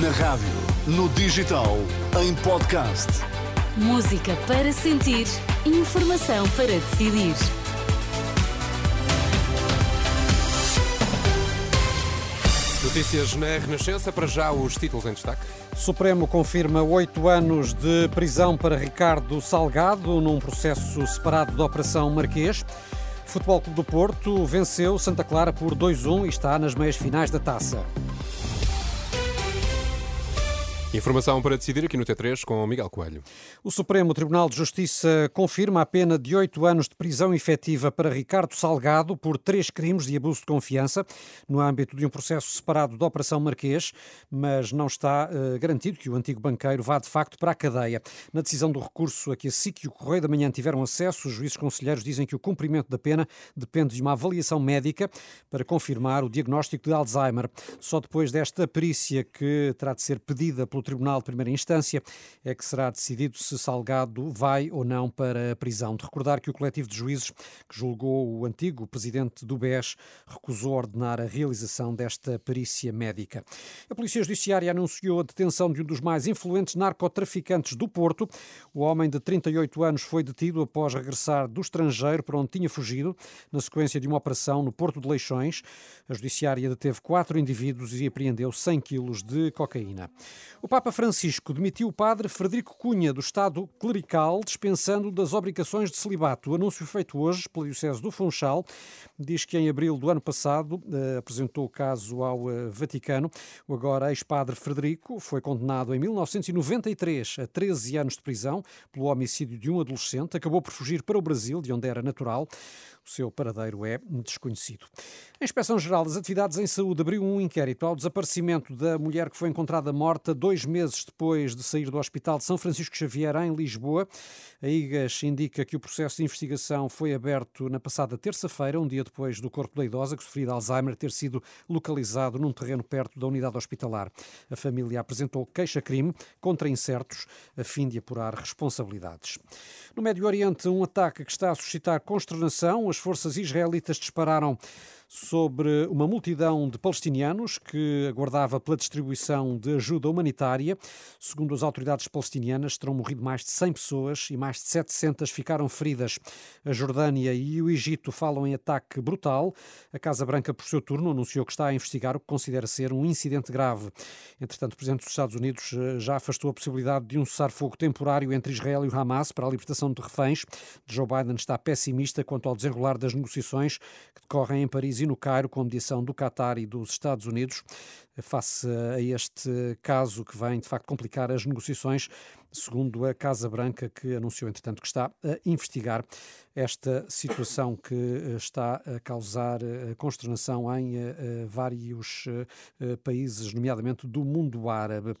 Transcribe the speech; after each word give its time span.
Na 0.00 0.10
rádio, 0.10 0.48
no 0.88 1.08
digital, 1.10 1.76
em 2.20 2.34
podcast. 2.36 3.06
Música 3.76 4.34
para 4.44 4.72
sentir, 4.72 5.26
informação 5.64 6.48
para 6.56 6.66
decidir. 6.66 7.34
Notícias 12.82 13.36
na 13.36 13.46
Renascença, 13.46 14.10
para 14.10 14.26
já 14.26 14.50
os 14.50 14.74
títulos 14.74 15.04
em 15.04 15.12
destaque. 15.12 15.42
Supremo 15.76 16.26
confirma 16.26 16.82
oito 16.82 17.28
anos 17.28 17.72
de 17.72 18.08
prisão 18.08 18.56
para 18.56 18.76
Ricardo 18.76 19.40
Salgado 19.40 20.20
num 20.20 20.40
processo 20.40 21.06
separado 21.06 21.52
da 21.56 21.64
Operação 21.64 22.10
Marquês. 22.10 22.64
Futebol 23.26 23.60
Clube 23.60 23.76
do 23.76 23.84
Porto 23.84 24.44
venceu 24.44 24.98
Santa 24.98 25.22
Clara 25.22 25.52
por 25.52 25.72
2-1 25.72 26.24
e 26.24 26.28
está 26.30 26.58
nas 26.58 26.74
meias 26.74 26.96
finais 26.96 27.30
da 27.30 27.38
taça. 27.38 27.84
Informação 30.94 31.42
para 31.42 31.56
decidir 31.56 31.84
aqui 31.84 31.96
no 31.96 32.04
T3 32.04 32.44
com 32.44 32.64
Miguel 32.68 32.88
Coelho. 32.88 33.20
O 33.64 33.70
Supremo 33.72 34.14
Tribunal 34.14 34.48
de 34.48 34.54
Justiça 34.54 35.28
confirma 35.34 35.80
a 35.80 35.86
pena 35.86 36.16
de 36.16 36.36
oito 36.36 36.64
anos 36.64 36.88
de 36.88 36.94
prisão 36.94 37.34
efetiva 37.34 37.90
para 37.90 38.08
Ricardo 38.08 38.54
Salgado 38.54 39.16
por 39.16 39.36
três 39.36 39.70
crimes 39.70 40.06
de 40.06 40.16
abuso 40.16 40.38
de 40.38 40.46
confiança 40.46 41.04
no 41.48 41.58
âmbito 41.58 41.96
de 41.96 42.06
um 42.06 42.08
processo 42.08 42.48
separado 42.48 42.96
da 42.96 43.06
Operação 43.06 43.40
Marquês, 43.40 43.92
mas 44.30 44.70
não 44.70 44.86
está 44.86 45.28
uh, 45.32 45.58
garantido 45.58 45.98
que 45.98 46.08
o 46.08 46.14
antigo 46.14 46.40
banqueiro 46.40 46.80
vá 46.80 47.00
de 47.00 47.08
facto 47.08 47.40
para 47.40 47.50
a 47.50 47.54
cadeia. 47.56 48.00
Na 48.32 48.40
decisão 48.40 48.70
do 48.70 48.78
recurso 48.78 49.32
a 49.32 49.36
que 49.36 49.48
a 49.48 49.50
SIC 49.50 49.82
e 49.82 49.88
o 49.88 49.90
Correio 49.90 50.22
da 50.22 50.28
Manhã 50.28 50.48
tiveram 50.48 50.80
acesso, 50.80 51.26
os 51.26 51.34
juízes 51.34 51.56
conselheiros 51.56 52.04
dizem 52.04 52.24
que 52.24 52.36
o 52.36 52.38
cumprimento 52.38 52.88
da 52.88 52.98
pena 52.98 53.26
depende 53.56 53.96
de 53.96 54.00
uma 54.00 54.12
avaliação 54.12 54.60
médica 54.60 55.10
para 55.50 55.64
confirmar 55.64 56.22
o 56.22 56.30
diagnóstico 56.30 56.84
de 56.84 56.94
Alzheimer. 56.94 57.50
Só 57.80 57.98
depois 57.98 58.30
desta 58.30 58.68
perícia 58.68 59.24
que 59.24 59.74
terá 59.76 59.92
de 59.92 60.00
ser 60.00 60.20
pedida 60.20 60.68
pelo 60.68 60.83
Tribunal 60.84 61.18
de 61.18 61.24
Primeira 61.24 61.50
Instância 61.50 62.02
é 62.44 62.54
que 62.54 62.64
será 62.64 62.90
decidido 62.90 63.36
se 63.38 63.58
Salgado 63.58 64.30
vai 64.30 64.70
ou 64.70 64.84
não 64.84 65.10
para 65.10 65.52
a 65.52 65.56
prisão. 65.56 65.96
De 65.96 66.04
recordar 66.04 66.40
que 66.40 66.50
o 66.50 66.52
coletivo 66.52 66.88
de 66.88 66.96
juízes 66.96 67.30
que 67.30 67.76
julgou 67.76 68.38
o 68.38 68.44
antigo 68.44 68.86
presidente 68.86 69.44
do 69.44 69.58
BES 69.58 69.96
recusou 70.26 70.74
ordenar 70.74 71.20
a 71.20 71.24
realização 71.24 71.94
desta 71.94 72.38
perícia 72.38 72.92
médica. 72.92 73.44
A 73.88 73.94
Polícia 73.94 74.22
Judiciária 74.22 74.70
anunciou 74.70 75.20
a 75.20 75.22
detenção 75.22 75.72
de 75.72 75.82
um 75.82 75.84
dos 75.84 76.00
mais 76.00 76.26
influentes 76.26 76.74
narcotraficantes 76.74 77.74
do 77.76 77.88
Porto. 77.88 78.28
O 78.72 78.80
homem 78.80 79.08
de 79.08 79.18
38 79.18 79.82
anos 79.82 80.02
foi 80.02 80.22
detido 80.22 80.60
após 80.60 80.94
regressar 80.94 81.48
do 81.48 81.60
estrangeiro 81.60 82.22
para 82.22 82.38
onde 82.38 82.50
tinha 82.50 82.68
fugido, 82.68 83.16
na 83.50 83.60
sequência 83.60 83.98
de 83.98 84.06
uma 84.06 84.16
operação 84.16 84.62
no 84.62 84.70
Porto 84.70 85.00
de 85.00 85.08
Leixões. 85.08 85.62
A 86.08 86.14
Judiciária 86.14 86.68
deteve 86.68 87.00
quatro 87.00 87.38
indivíduos 87.38 87.94
e 88.00 88.06
apreendeu 88.06 88.52
100 88.52 88.80
quilos 88.80 89.22
de 89.22 89.50
cocaína. 89.52 90.10
O 90.60 90.68
Papa 90.74 90.90
Francisco 90.90 91.54
demitiu 91.54 91.86
o 91.86 91.92
padre 91.92 92.28
Frederico 92.28 92.76
Cunha 92.76 93.12
do 93.12 93.20
Estado 93.20 93.68
clerical, 93.78 94.40
dispensando 94.44 95.08
das 95.08 95.32
obrigações 95.32 95.88
de 95.88 95.96
celibato. 95.96 96.50
O 96.50 96.56
anúncio 96.56 96.84
feito 96.84 97.16
hoje 97.16 97.48
pela 97.48 97.66
Diocese 97.66 98.02
do 98.02 98.10
Funchal 98.10 98.64
diz 99.16 99.44
que 99.44 99.56
em 99.56 99.68
abril 99.68 99.96
do 99.96 100.10
ano 100.10 100.20
passado 100.20 100.82
eh, 100.92 101.18
apresentou 101.18 101.66
o 101.66 101.68
caso 101.68 102.24
ao 102.24 102.50
eh, 102.50 102.66
Vaticano. 102.70 103.30
O 103.68 103.74
agora 103.74 104.10
ex-padre 104.10 104.56
Frederico 104.56 105.20
foi 105.20 105.40
condenado 105.40 105.94
em 105.94 105.98
1993 106.00 107.36
a 107.38 107.46
13 107.46 107.96
anos 107.96 108.14
de 108.14 108.22
prisão 108.22 108.60
pelo 108.90 109.06
homicídio 109.06 109.56
de 109.56 109.70
um 109.70 109.80
adolescente. 109.80 110.36
Acabou 110.36 110.60
por 110.60 110.72
fugir 110.72 111.04
para 111.04 111.16
o 111.16 111.22
Brasil, 111.22 111.62
de 111.62 111.72
onde 111.72 111.86
era 111.86 112.02
natural. 112.02 112.48
O 113.06 113.10
seu 113.10 113.30
paradeiro 113.30 113.84
é 113.84 114.00
desconhecido. 114.24 114.86
A 115.38 115.44
Inspeção-Geral 115.44 116.04
das 116.04 116.16
Atividades 116.16 116.56
em 116.56 116.66
Saúde 116.66 117.02
abriu 117.02 117.22
um 117.22 117.38
inquérito 117.38 117.84
ao 117.84 117.94
desaparecimento 117.94 118.74
da 118.74 118.98
mulher 118.98 119.28
que 119.28 119.36
foi 119.36 119.50
encontrada 119.50 119.92
morta 119.92 120.34
dois 120.34 120.64
meses 120.64 121.04
depois 121.04 121.54
de 121.54 121.62
sair 121.62 121.90
do 121.90 121.98
Hospital 121.98 122.38
de 122.38 122.44
São 122.44 122.56
Francisco 122.56 122.96
Xavier, 122.96 123.36
em 123.36 123.54
Lisboa. 123.54 124.08
A 124.62 124.66
IGAS 124.66 125.22
indica 125.22 125.66
que 125.66 125.76
o 125.76 125.80
processo 125.80 126.16
de 126.16 126.22
investigação 126.22 126.88
foi 126.88 127.12
aberto 127.12 127.68
na 127.68 127.78
passada 127.78 128.16
terça-feira, 128.16 128.80
um 128.80 128.88
dia 128.88 129.04
depois 129.04 129.38
do 129.38 129.50
corpo 129.50 129.76
da 129.76 129.84
idosa 129.84 130.16
que 130.16 130.24
sofria 130.24 130.46
de 130.46 130.52
Alzheimer 130.52 130.96
ter 130.96 131.12
sido 131.12 131.42
localizado 131.68 132.38
num 132.38 132.54
terreno 132.54 132.82
perto 132.82 133.20
da 133.20 133.26
unidade 133.26 133.58
hospitalar. 133.58 134.10
A 134.50 134.56
família 134.56 135.00
apresentou 135.00 135.44
queixa-crime 135.44 136.14
contra 136.40 136.70
incertos 136.70 137.26
a 137.54 137.62
fim 137.62 137.86
de 137.86 137.98
apurar 137.98 138.34
responsabilidades. 138.34 139.38
No 139.94 140.02
Médio 140.02 140.24
Oriente, 140.24 140.66
um 140.68 140.82
ataque 140.82 141.22
que 141.22 141.30
está 141.30 141.50
a 141.50 141.54
suscitar 141.54 142.00
consternação 142.00 142.93
as 142.94 142.98
forças 142.98 143.36
israelitas 143.36 143.96
dispararam 143.96 144.56
sobre 145.08 145.86
uma 145.86 146.06
multidão 146.06 146.68
de 146.68 146.78
palestinianos 146.78 147.58
que 147.58 148.06
aguardava 148.08 148.58
pela 148.58 148.76
distribuição 148.76 149.56
de 149.56 149.76
ajuda 149.76 150.08
humanitária. 150.08 150.76
Segundo 151.20 151.54
as 151.54 151.62
autoridades 151.62 152.08
palestinianas, 152.08 152.78
terão 152.78 152.94
morrido 152.94 153.22
mais 153.22 153.42
de 153.42 153.50
100 153.50 153.72
pessoas 153.72 154.28
e 154.30 154.36
mais 154.36 154.56
de 154.56 154.62
700 154.62 155.30
ficaram 155.30 155.68
feridas. 155.68 156.18
A 156.64 156.72
Jordânia 156.72 157.32
e 157.32 157.60
o 157.60 157.70
Egito 157.70 158.10
falam 158.10 158.46
em 158.46 158.54
ataque 158.54 159.00
brutal. 159.00 159.54
A 159.92 159.98
Casa 159.98 160.24
Branca, 160.24 160.54
por 160.54 160.64
seu 160.64 160.80
turno, 160.80 161.10
anunciou 161.10 161.44
que 161.44 161.52
está 161.52 161.66
a 161.66 161.74
investigar 161.74 162.16
o 162.16 162.20
que 162.20 162.26
considera 162.26 162.66
ser 162.66 162.92
um 162.92 163.04
incidente 163.04 163.52
grave. 163.52 163.90
Entretanto, 164.40 164.72
o 164.72 164.76
Presidente 164.76 165.00
dos 165.00 165.10
Estados 165.10 165.34
Unidos 165.34 165.72
eh, 165.72 165.98
já 165.98 166.16
afastou 166.16 166.50
a 166.50 166.54
possibilidade 166.54 167.06
de 167.06 167.18
um 167.18 167.24
cessar-fogo 167.24 167.76
temporário 167.76 168.32
entre 168.32 168.52
Israel 168.52 168.84
e 168.84 168.88
o 168.88 168.98
Hamas 168.98 169.32
para 169.32 169.46
a 169.46 169.50
libertação 169.50 169.92
de 169.92 170.00
reféns. 170.00 170.44
Joe 170.86 171.06
Biden 171.06 171.36
está 171.36 171.58
pessimista 171.58 172.24
quanto 172.24 172.48
ao 172.48 172.56
desenrolar 172.56 172.98
das 172.98 173.14
negociações 173.14 173.78
que 173.78 174.22
decorrem 174.22 174.62
em 174.62 174.68
Paris 174.68 174.93
e 175.00 175.06
no 175.06 175.16
Cairo, 175.16 175.48
com 175.48 175.62
mediação 175.62 176.02
do 176.02 176.14
Qatar 176.14 176.58
e 176.58 176.66
dos 176.66 176.90
Estados 176.90 177.26
Unidos, 177.26 177.62
face 178.18 178.68
a 178.68 179.00
este 179.00 179.78
caso 179.82 180.24
que 180.24 180.36
vem 180.36 180.60
de 180.60 180.68
facto 180.68 180.86
complicar 180.86 181.30
as 181.30 181.44
negociações 181.44 182.08
segundo 182.54 183.04
a 183.04 183.12
Casa 183.12 183.48
Branca, 183.48 183.88
que 183.88 184.14
anunciou, 184.14 184.48
entretanto, 184.48 184.80
que 184.80 184.86
está 184.86 185.06
a 185.22 185.38
investigar 185.44 186.04
esta 186.54 187.04
situação 187.08 187.74
que 187.74 187.94
eh, 187.94 188.36
está 188.36 188.76
a 188.86 189.00
causar 189.00 189.60
eh, 189.62 189.94
consternação 189.96 190.72
em 190.78 190.96
eh, 190.96 191.44
vários 191.48 192.26
países, 193.02 193.52
nomeadamente 193.52 194.06
do 194.06 194.24
mundo 194.24 194.68
árabe. 194.68 195.14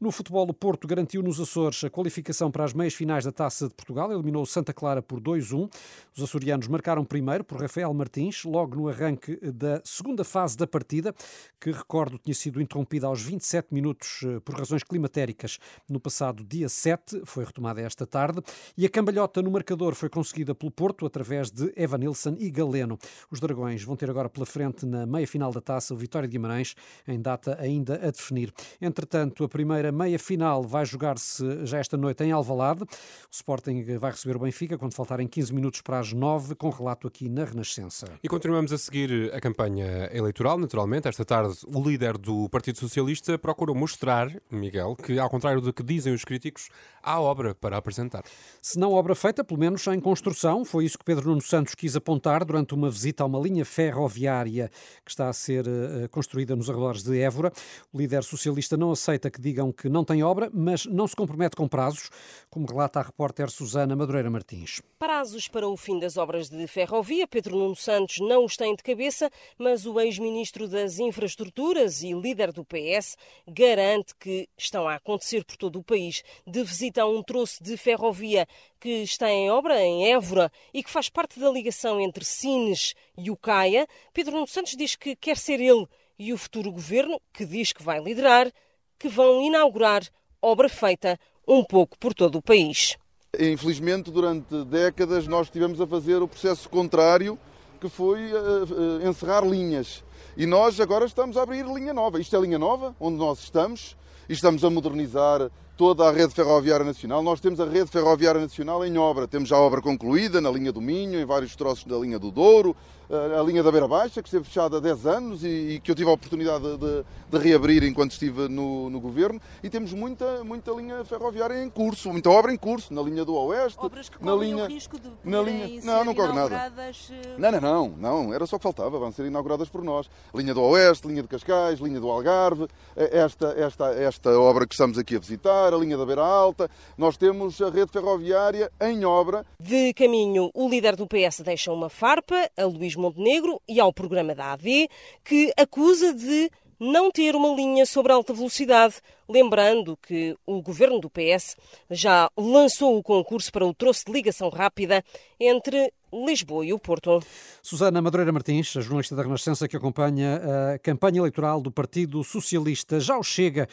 No 0.00 0.10
futebol, 0.10 0.48
o 0.48 0.54
Porto 0.54 0.88
garantiu 0.88 1.22
nos 1.22 1.40
Açores 1.40 1.84
a 1.84 1.90
qualificação 1.90 2.50
para 2.50 2.64
as 2.64 2.72
meias 2.72 2.94
finais 2.94 3.24
da 3.24 3.32
Taça 3.32 3.68
de 3.68 3.74
Portugal, 3.74 4.12
eliminou 4.12 4.44
Santa 4.44 4.72
Clara 4.72 5.00
por 5.00 5.20
2-1. 5.20 5.70
Os 6.16 6.22
açorianos 6.22 6.66
marcaram 6.66 7.04
primeiro 7.04 7.44
por 7.44 7.60
Rafael 7.60 7.92
Martins, 7.94 8.44
logo 8.44 8.74
no 8.76 8.88
arranque 8.88 9.36
da 9.52 9.80
segunda 9.84 10.24
fase 10.24 10.56
da 10.56 10.66
partida, 10.66 11.14
que, 11.60 11.70
recordo, 11.70 12.18
tinha 12.18 12.34
sido 12.34 12.60
interrompida 12.60 13.06
aos 13.06 13.22
27 13.22 13.72
minutos 13.72 14.22
por 14.44 14.56
razões 14.56 14.82
climatéricas 14.82 15.58
no 15.88 16.00
passado 16.00 16.42
dia 16.44 16.68
7, 16.80 17.22
foi 17.24 17.44
retomada 17.44 17.80
esta 17.80 18.06
tarde, 18.06 18.40
e 18.76 18.86
a 18.86 18.88
cambalhota 18.88 19.42
no 19.42 19.50
marcador 19.50 19.94
foi 19.94 20.08
conseguida 20.08 20.54
pelo 20.54 20.70
Porto 20.70 21.06
através 21.06 21.50
de 21.50 21.72
Evanilson 21.76 22.36
e 22.38 22.50
Galeno. 22.50 22.98
Os 23.30 23.40
Dragões 23.40 23.82
vão 23.82 23.96
ter 23.96 24.08
agora 24.10 24.28
pela 24.28 24.46
frente 24.46 24.86
na 24.86 25.06
meia-final 25.06 25.52
da 25.52 25.60
taça 25.60 25.92
o 25.94 25.96
Vitória 25.96 26.28
de 26.28 26.32
Guimarães, 26.32 26.74
em 27.06 27.20
data 27.20 27.56
ainda 27.60 27.94
a 27.96 28.10
definir. 28.10 28.52
Entretanto, 28.80 29.44
a 29.44 29.48
primeira 29.48 29.92
meia-final 29.92 30.62
vai 30.62 30.84
jogar-se 30.86 31.66
já 31.66 31.78
esta 31.78 31.96
noite 31.96 32.24
em 32.24 32.32
Alvalade. 32.32 32.82
O 32.82 32.86
Sporting 33.30 33.84
vai 33.98 34.10
receber 34.10 34.36
o 34.36 34.40
Benfica 34.40 34.78
quando 34.78 34.94
faltarem 34.94 35.26
15 35.26 35.54
minutos 35.54 35.80
para 35.82 35.98
as 35.98 36.12
9, 36.12 36.54
com 36.54 36.70
relato 36.70 37.06
aqui 37.06 37.28
na 37.28 37.44
Renascença. 37.44 38.06
E 38.22 38.28
continuamos 38.28 38.72
a 38.72 38.78
seguir 38.78 39.32
a 39.34 39.40
campanha 39.40 40.08
eleitoral, 40.12 40.58
naturalmente. 40.58 41.08
Esta 41.08 41.24
tarde, 41.24 41.58
o 41.66 41.82
líder 41.82 42.16
do 42.16 42.48
Partido 42.48 42.78
Socialista 42.78 43.38
procurou 43.38 43.74
mostrar, 43.74 44.30
Miguel, 44.50 44.96
que, 44.96 45.18
ao 45.18 45.28
contrário 45.28 45.60
do 45.60 45.72
que 45.72 45.82
dizem 45.82 46.14
os 46.14 46.24
críticos, 46.24 46.69
há 47.02 47.20
obra 47.20 47.54
para 47.54 47.76
apresentar. 47.76 48.22
Se 48.60 48.78
não 48.78 48.92
obra 48.92 49.14
feita, 49.14 49.42
pelo 49.42 49.58
menos 49.58 49.86
em 49.86 50.00
construção. 50.00 50.64
Foi 50.64 50.84
isso 50.84 50.98
que 50.98 51.04
Pedro 51.04 51.28
Nuno 51.28 51.40
Santos 51.40 51.74
quis 51.74 51.96
apontar 51.96 52.44
durante 52.44 52.74
uma 52.74 52.90
visita 52.90 53.22
a 53.22 53.26
uma 53.26 53.38
linha 53.38 53.64
ferroviária 53.64 54.70
que 55.04 55.10
está 55.10 55.28
a 55.28 55.32
ser 55.32 55.66
uh, 55.66 56.08
construída 56.10 56.54
nos 56.54 56.68
arredores 56.68 57.02
de 57.02 57.18
Évora. 57.18 57.52
O 57.92 57.98
líder 57.98 58.22
socialista 58.22 58.76
não 58.76 58.92
aceita 58.92 59.30
que 59.30 59.40
digam 59.40 59.72
que 59.72 59.88
não 59.88 60.04
tem 60.04 60.22
obra, 60.22 60.50
mas 60.52 60.86
não 60.86 61.06
se 61.06 61.16
compromete 61.16 61.56
com 61.56 61.66
prazos, 61.66 62.10
como 62.48 62.66
relata 62.66 63.00
a 63.00 63.02
repórter 63.02 63.50
Susana 63.50 63.96
Madureira 63.96 64.30
Martins. 64.30 64.80
Prazos 64.98 65.48
para 65.48 65.66
o 65.66 65.76
fim 65.76 65.98
das 65.98 66.16
obras 66.16 66.48
de 66.48 66.66
ferrovia, 66.66 67.26
Pedro 67.26 67.56
Nuno 67.56 67.76
Santos 67.76 68.18
não 68.20 68.44
os 68.44 68.56
tem 68.56 68.74
de 68.74 68.82
cabeça, 68.82 69.30
mas 69.58 69.86
o 69.86 69.98
ex-ministro 69.98 70.68
das 70.68 70.98
Infraestruturas 70.98 72.02
e 72.02 72.12
líder 72.12 72.52
do 72.52 72.64
PS 72.64 73.16
garante 73.48 74.14
que 74.18 74.48
estão 74.56 74.88
a 74.88 74.96
acontecer 74.96 75.44
por 75.44 75.56
todo 75.56 75.78
o 75.78 75.82
país. 75.82 76.22
De 76.46 76.59
visita 76.64 77.02
a 77.02 77.06
um 77.06 77.22
troço 77.22 77.62
de 77.62 77.76
ferrovia 77.76 78.46
que 78.78 79.02
está 79.02 79.30
em 79.30 79.50
obra 79.50 79.80
em 79.80 80.12
Évora 80.12 80.50
e 80.72 80.82
que 80.82 80.90
faz 80.90 81.08
parte 81.08 81.38
da 81.38 81.50
ligação 81.50 82.00
entre 82.00 82.24
Sines 82.24 82.94
e 83.16 83.30
o 83.30 83.36
Caia, 83.36 83.86
Pedro 84.12 84.34
Nuno 84.34 84.46
Santos 84.46 84.76
diz 84.76 84.96
que 84.96 85.14
quer 85.16 85.36
ser 85.36 85.60
ele 85.60 85.86
e 86.18 86.32
o 86.32 86.38
futuro 86.38 86.70
governo, 86.70 87.20
que 87.32 87.44
diz 87.44 87.72
que 87.72 87.82
vai 87.82 87.98
liderar, 87.98 88.50
que 88.98 89.08
vão 89.08 89.42
inaugurar 89.42 90.02
obra 90.42 90.68
feita 90.68 91.18
um 91.46 91.64
pouco 91.64 91.98
por 91.98 92.14
todo 92.14 92.36
o 92.36 92.42
país. 92.42 92.96
Infelizmente, 93.38 94.10
durante 94.10 94.64
décadas, 94.64 95.26
nós 95.26 95.46
estivemos 95.46 95.80
a 95.80 95.86
fazer 95.86 96.22
o 96.22 96.28
processo 96.28 96.68
contrário, 96.68 97.38
que 97.80 97.88
foi 97.88 98.32
uh, 98.32 98.64
uh, 98.64 99.08
encerrar 99.08 99.44
linhas. 99.44 100.02
E 100.36 100.46
nós 100.46 100.80
agora 100.80 101.06
estamos 101.06 101.36
a 101.36 101.42
abrir 101.42 101.64
linha 101.64 101.94
nova. 101.94 102.20
Isto 102.20 102.36
é 102.36 102.40
linha 102.40 102.58
nova, 102.58 102.94
onde 103.00 103.16
nós 103.16 103.38
estamos, 103.38 103.96
e 104.30 104.32
estamos 104.32 104.64
a 104.64 104.70
modernizar 104.70 105.50
toda 105.76 106.08
a 106.08 106.12
rede 106.12 106.32
ferroviária 106.32 106.86
nacional. 106.86 107.20
Nós 107.20 107.40
temos 107.40 107.58
a 107.58 107.64
rede 107.64 107.90
ferroviária 107.90 108.40
nacional 108.40 108.86
em 108.86 108.96
obra. 108.96 109.26
Temos 109.26 109.48
já 109.48 109.56
a 109.56 109.60
obra 109.60 109.82
concluída 109.82 110.40
na 110.40 110.48
linha 110.48 110.70
do 110.70 110.80
Minho, 110.80 111.18
em 111.18 111.24
vários 111.24 111.56
troços 111.56 111.84
da 111.84 111.98
linha 111.98 112.16
do 112.16 112.30
Douro, 112.30 112.76
a 113.10 113.42
linha 113.42 113.62
da 113.62 113.72
Beira 113.72 113.88
Baixa, 113.88 114.22
que 114.22 114.28
esteve 114.28 114.44
fechada 114.44 114.76
há 114.76 114.80
10 114.80 115.06
anos 115.06 115.44
e, 115.44 115.48
e 115.48 115.80
que 115.80 115.90
eu 115.90 115.94
tive 115.96 116.08
a 116.08 116.12
oportunidade 116.12 116.62
de, 116.62 116.78
de, 116.78 117.04
de 117.30 117.38
reabrir 117.38 117.82
enquanto 117.82 118.12
estive 118.12 118.48
no, 118.48 118.88
no, 118.88 119.00
governo. 119.00 119.40
E 119.62 119.68
temos 119.68 119.92
muita, 119.92 120.44
muita 120.44 120.70
linha 120.72 121.04
ferroviária 121.04 121.62
em 121.62 121.68
curso, 121.68 122.10
muita 122.10 122.30
obra 122.30 122.52
em 122.52 122.56
curso, 122.56 122.94
na 122.94 123.02
linha 123.02 123.24
do 123.24 123.34
Oeste. 123.34 123.78
Obras 123.80 124.08
que 124.08 124.24
na 124.24 124.34
linha, 124.34 124.64
o 124.64 124.68
risco 124.68 124.98
de 125.00 125.10
na 125.24 125.42
linha, 125.42 125.80
não, 125.82 126.04
não 126.04 126.14
corre 126.14 126.32
nada. 126.32 126.72
Eh, 127.10 127.36
não, 127.36 127.50
não, 127.50 127.60
não, 127.60 127.88
não, 127.96 128.34
era 128.34 128.46
só 128.46 128.58
que 128.58 128.62
faltava, 128.62 128.98
vão 128.98 129.10
ser 129.10 129.26
inauguradas 129.26 129.68
por 129.68 129.82
nós. 129.82 130.08
Linha 130.32 130.54
do 130.54 130.62
Oeste, 130.62 131.08
linha 131.08 131.22
de 131.22 131.28
Cascais, 131.28 131.80
linha 131.80 131.98
do 131.98 132.08
Algarve, 132.08 132.68
eh, 132.96 133.18
esta, 133.18 133.48
esta, 133.56 133.86
esta 133.92 134.38
obra 134.38 134.66
que 134.66 134.74
estamos 134.74 134.96
aqui 134.96 135.16
a 135.16 135.18
visitar, 135.18 135.74
a 135.74 135.76
linha 135.76 135.96
da 135.96 136.06
Beira 136.06 136.22
Alta. 136.22 136.70
Nós 136.96 137.16
temos 137.16 137.60
a 137.60 137.70
rede 137.70 137.90
ferroviária 137.90 138.70
em 138.80 139.04
obra. 139.04 139.44
De 139.58 139.92
caminho, 139.94 140.50
o 140.54 140.68
líder 140.68 140.94
do 140.94 141.08
PS 141.08 141.40
deixa 141.40 141.72
uma 141.72 141.88
farpa, 141.88 142.48
a 142.56 142.64
Luís 142.64 142.94
Montenegro, 143.00 143.60
e 143.68 143.80
ao 143.80 143.92
programa 143.92 144.34
da 144.34 144.52
AD, 144.52 144.88
que 145.24 145.52
acusa 145.56 146.12
de 146.12 146.50
não 146.80 147.10
ter 147.10 147.36
uma 147.36 147.54
linha 147.54 147.84
sobre 147.84 148.10
alta 148.10 148.32
velocidade, 148.32 148.94
lembrando 149.28 149.98
que 149.98 150.34
o 150.46 150.62
governo 150.62 150.98
do 150.98 151.10
PS 151.10 151.54
já 151.90 152.30
lançou 152.34 152.96
o 152.96 153.02
concurso 153.02 153.52
para 153.52 153.66
o 153.66 153.74
troço 153.74 154.06
de 154.06 154.12
ligação 154.12 154.48
rápida 154.48 155.04
entre 155.38 155.92
Lisboa 156.10 156.64
e 156.64 156.72
o 156.72 156.78
Porto. 156.78 157.22
Susana 157.62 158.00
Madureira 158.00 158.32
Martins, 158.32 158.74
a 158.76 158.80
jornalista 158.80 159.14
da 159.14 159.22
Renascença 159.22 159.68
que 159.68 159.76
acompanha 159.76 160.40
a 160.72 160.78
campanha 160.78 161.18
eleitoral 161.18 161.60
do 161.60 161.70
Partido 161.70 162.24
Socialista, 162.24 162.98
já 162.98 163.18
o 163.18 163.22
chega. 163.22 163.68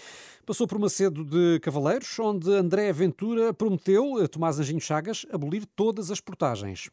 Passou 0.46 0.68
por 0.68 0.78
Macedo 0.78 1.24
de 1.24 1.60
Cavaleiros, 1.62 2.20
onde 2.20 2.52
André 2.52 2.92
Ventura 2.92 3.54
prometeu 3.54 4.22
a 4.22 4.28
Tomás 4.28 4.60
Anjinho 4.60 4.82
Chagas 4.82 5.26
abolir 5.32 5.66
todas 5.66 6.12
as 6.12 6.20
portagens. 6.20 6.90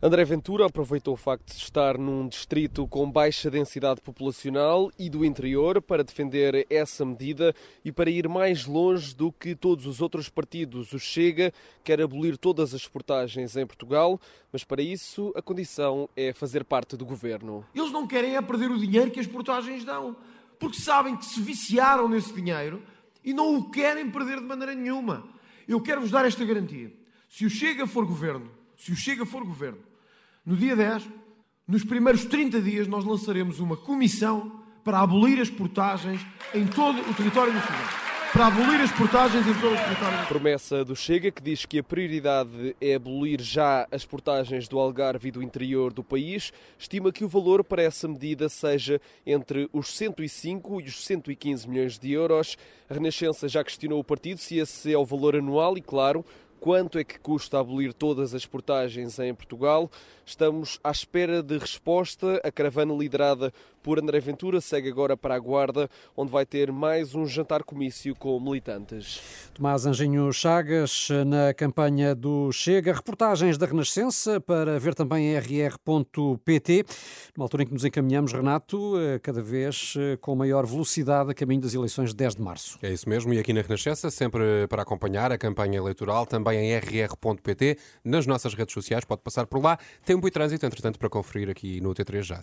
André 0.00 0.24
Ventura 0.24 0.64
aproveitou 0.66 1.14
o 1.14 1.16
facto 1.16 1.52
de 1.52 1.60
estar 1.60 1.98
num 1.98 2.28
distrito 2.28 2.86
com 2.86 3.10
baixa 3.10 3.50
densidade 3.50 4.00
populacional 4.00 4.92
e 4.96 5.10
do 5.10 5.24
interior 5.24 5.82
para 5.82 6.04
defender 6.04 6.64
essa 6.70 7.04
medida 7.04 7.52
e 7.84 7.90
para 7.90 8.08
ir 8.08 8.28
mais 8.28 8.64
longe 8.64 9.12
do 9.12 9.32
que 9.32 9.56
todos 9.56 9.86
os 9.86 10.00
outros 10.00 10.28
partidos. 10.28 10.92
O 10.92 11.00
Chega 11.00 11.52
quer 11.82 12.00
abolir 12.00 12.38
todas 12.38 12.74
as 12.74 12.86
portagens 12.86 13.56
em 13.56 13.66
Portugal, 13.66 14.20
mas 14.52 14.62
para 14.62 14.80
isso 14.80 15.32
a 15.34 15.42
condição 15.42 16.08
é 16.16 16.32
fazer 16.32 16.62
parte 16.62 16.96
do 16.96 17.04
governo. 17.04 17.66
Eles 17.74 17.90
não 17.90 18.06
querem 18.06 18.36
é 18.36 18.40
perder 18.40 18.70
o 18.70 18.78
dinheiro 18.78 19.10
que 19.10 19.18
as 19.18 19.26
portagens 19.26 19.84
dão, 19.84 20.16
porque 20.60 20.78
sabem 20.78 21.16
que 21.16 21.24
se 21.24 21.40
viciaram 21.40 22.08
nesse 22.08 22.32
dinheiro 22.32 22.80
e 23.24 23.34
não 23.34 23.56
o 23.56 23.68
querem 23.68 24.08
perder 24.08 24.38
de 24.38 24.46
maneira 24.46 24.76
nenhuma. 24.76 25.28
Eu 25.66 25.80
quero 25.80 26.02
vos 26.02 26.12
dar 26.12 26.24
esta 26.24 26.44
garantia. 26.44 26.92
Se 27.28 27.44
o 27.44 27.50
Chega 27.50 27.84
for 27.84 28.06
governo, 28.06 28.48
se 28.76 28.92
o 28.92 28.96
Chega 28.96 29.26
for 29.26 29.44
governo, 29.44 29.87
no 30.48 30.56
dia 30.56 30.74
10, 30.74 31.06
nos 31.66 31.84
primeiros 31.84 32.24
30 32.24 32.62
dias, 32.62 32.88
nós 32.88 33.04
lançaremos 33.04 33.60
uma 33.60 33.76
comissão 33.76 34.62
para 34.82 35.00
abolir 35.00 35.38
as 35.38 35.50
portagens 35.50 36.24
em 36.54 36.66
todo 36.66 36.98
o 37.02 37.12
território 37.12 37.52
nacional. 37.52 37.84
Para 38.32 38.46
abolir 38.46 38.80
as 38.80 38.90
portagens 38.92 39.46
em 39.46 39.52
todo 39.52 39.74
o 39.74 39.76
território. 39.76 40.26
Promessa 40.26 40.82
do 40.86 40.96
Chega 40.96 41.30
que 41.30 41.42
diz 41.42 41.66
que 41.66 41.78
a 41.78 41.82
prioridade 41.82 42.74
é 42.80 42.94
abolir 42.94 43.42
já 43.42 43.86
as 43.92 44.06
portagens 44.06 44.68
do 44.68 44.78
Algarve 44.78 45.28
e 45.28 45.30
do 45.30 45.42
interior 45.42 45.92
do 45.92 46.02
país. 46.02 46.50
Estima 46.78 47.12
que 47.12 47.26
o 47.26 47.28
valor 47.28 47.62
para 47.62 47.82
essa 47.82 48.08
medida 48.08 48.48
seja 48.48 48.98
entre 49.26 49.68
os 49.70 49.94
105 49.94 50.80
e 50.80 50.84
os 50.84 51.04
115 51.04 51.68
milhões 51.68 51.98
de 51.98 52.10
euros. 52.12 52.56
A 52.88 52.94
Renascença 52.94 53.48
já 53.48 53.62
questionou 53.62 54.00
o 54.00 54.04
partido 54.04 54.40
se 54.40 54.56
esse 54.56 54.90
é 54.90 54.96
o 54.96 55.04
valor 55.04 55.36
anual 55.36 55.76
e, 55.76 55.82
claro, 55.82 56.24
quanto 56.60 56.98
é 56.98 57.04
que 57.04 57.18
custa 57.18 57.58
abolir 57.58 57.92
todas 57.92 58.34
as 58.34 58.44
portagens 58.46 59.18
em 59.18 59.34
Portugal. 59.34 59.90
Estamos 60.24 60.78
à 60.84 60.90
espera 60.90 61.42
de 61.42 61.56
resposta. 61.56 62.40
A 62.44 62.50
caravana 62.50 62.94
liderada 62.94 63.52
por 63.82 63.98
André 63.98 64.20
Ventura 64.20 64.60
segue 64.60 64.88
agora 64.88 65.16
para 65.16 65.34
a 65.34 65.38
Guarda, 65.38 65.88
onde 66.16 66.30
vai 66.30 66.44
ter 66.44 66.70
mais 66.70 67.14
um 67.14 67.26
jantar 67.26 67.62
comício 67.62 68.14
com 68.14 68.38
militantes. 68.38 69.20
Tomás 69.54 69.86
Anjinho 69.86 70.30
Chagas 70.32 71.08
na 71.26 71.54
campanha 71.54 72.14
do 72.14 72.52
Chega. 72.52 72.92
Reportagens 72.92 73.56
da 73.56 73.66
Renascença 73.66 74.40
para 74.40 74.78
ver 74.78 74.94
também 74.94 75.32
em 75.32 75.38
rr.pt. 75.38 76.84
Numa 77.36 77.44
altura 77.46 77.62
em 77.62 77.66
que 77.66 77.72
nos 77.72 77.84
encaminhamos, 77.84 78.32
Renato, 78.32 78.98
eh, 78.98 79.18
cada 79.20 79.40
vez 79.40 79.94
eh, 79.96 80.18
com 80.20 80.34
maior 80.34 80.66
velocidade 80.66 81.30
a 81.30 81.34
caminho 81.34 81.62
das 81.62 81.72
eleições 81.72 82.10
de 82.10 82.16
10 82.16 82.34
de 82.34 82.42
março. 82.42 82.78
É 82.82 82.92
isso 82.92 83.08
mesmo. 83.08 83.32
E 83.32 83.38
aqui 83.38 83.52
na 83.52 83.62
Renascença, 83.62 84.10
sempre 84.10 84.66
para 84.68 84.82
acompanhar 84.82 85.32
a 85.32 85.38
campanha 85.38 85.78
eleitoral, 85.78 86.26
também 86.26 86.47
em 86.54 86.76
rr.pt, 86.76 87.78
nas 88.04 88.26
nossas 88.26 88.54
redes 88.54 88.72
sociais, 88.72 89.04
pode 89.04 89.22
passar 89.22 89.46
por 89.46 89.62
lá. 89.62 89.78
Tempo 90.04 90.26
e 90.26 90.30
trânsito, 90.30 90.64
entretanto, 90.64 90.98
para 90.98 91.08
conferir 91.08 91.48
aqui 91.48 91.80
no 91.80 91.94
T3 91.94 92.22
já 92.22 92.36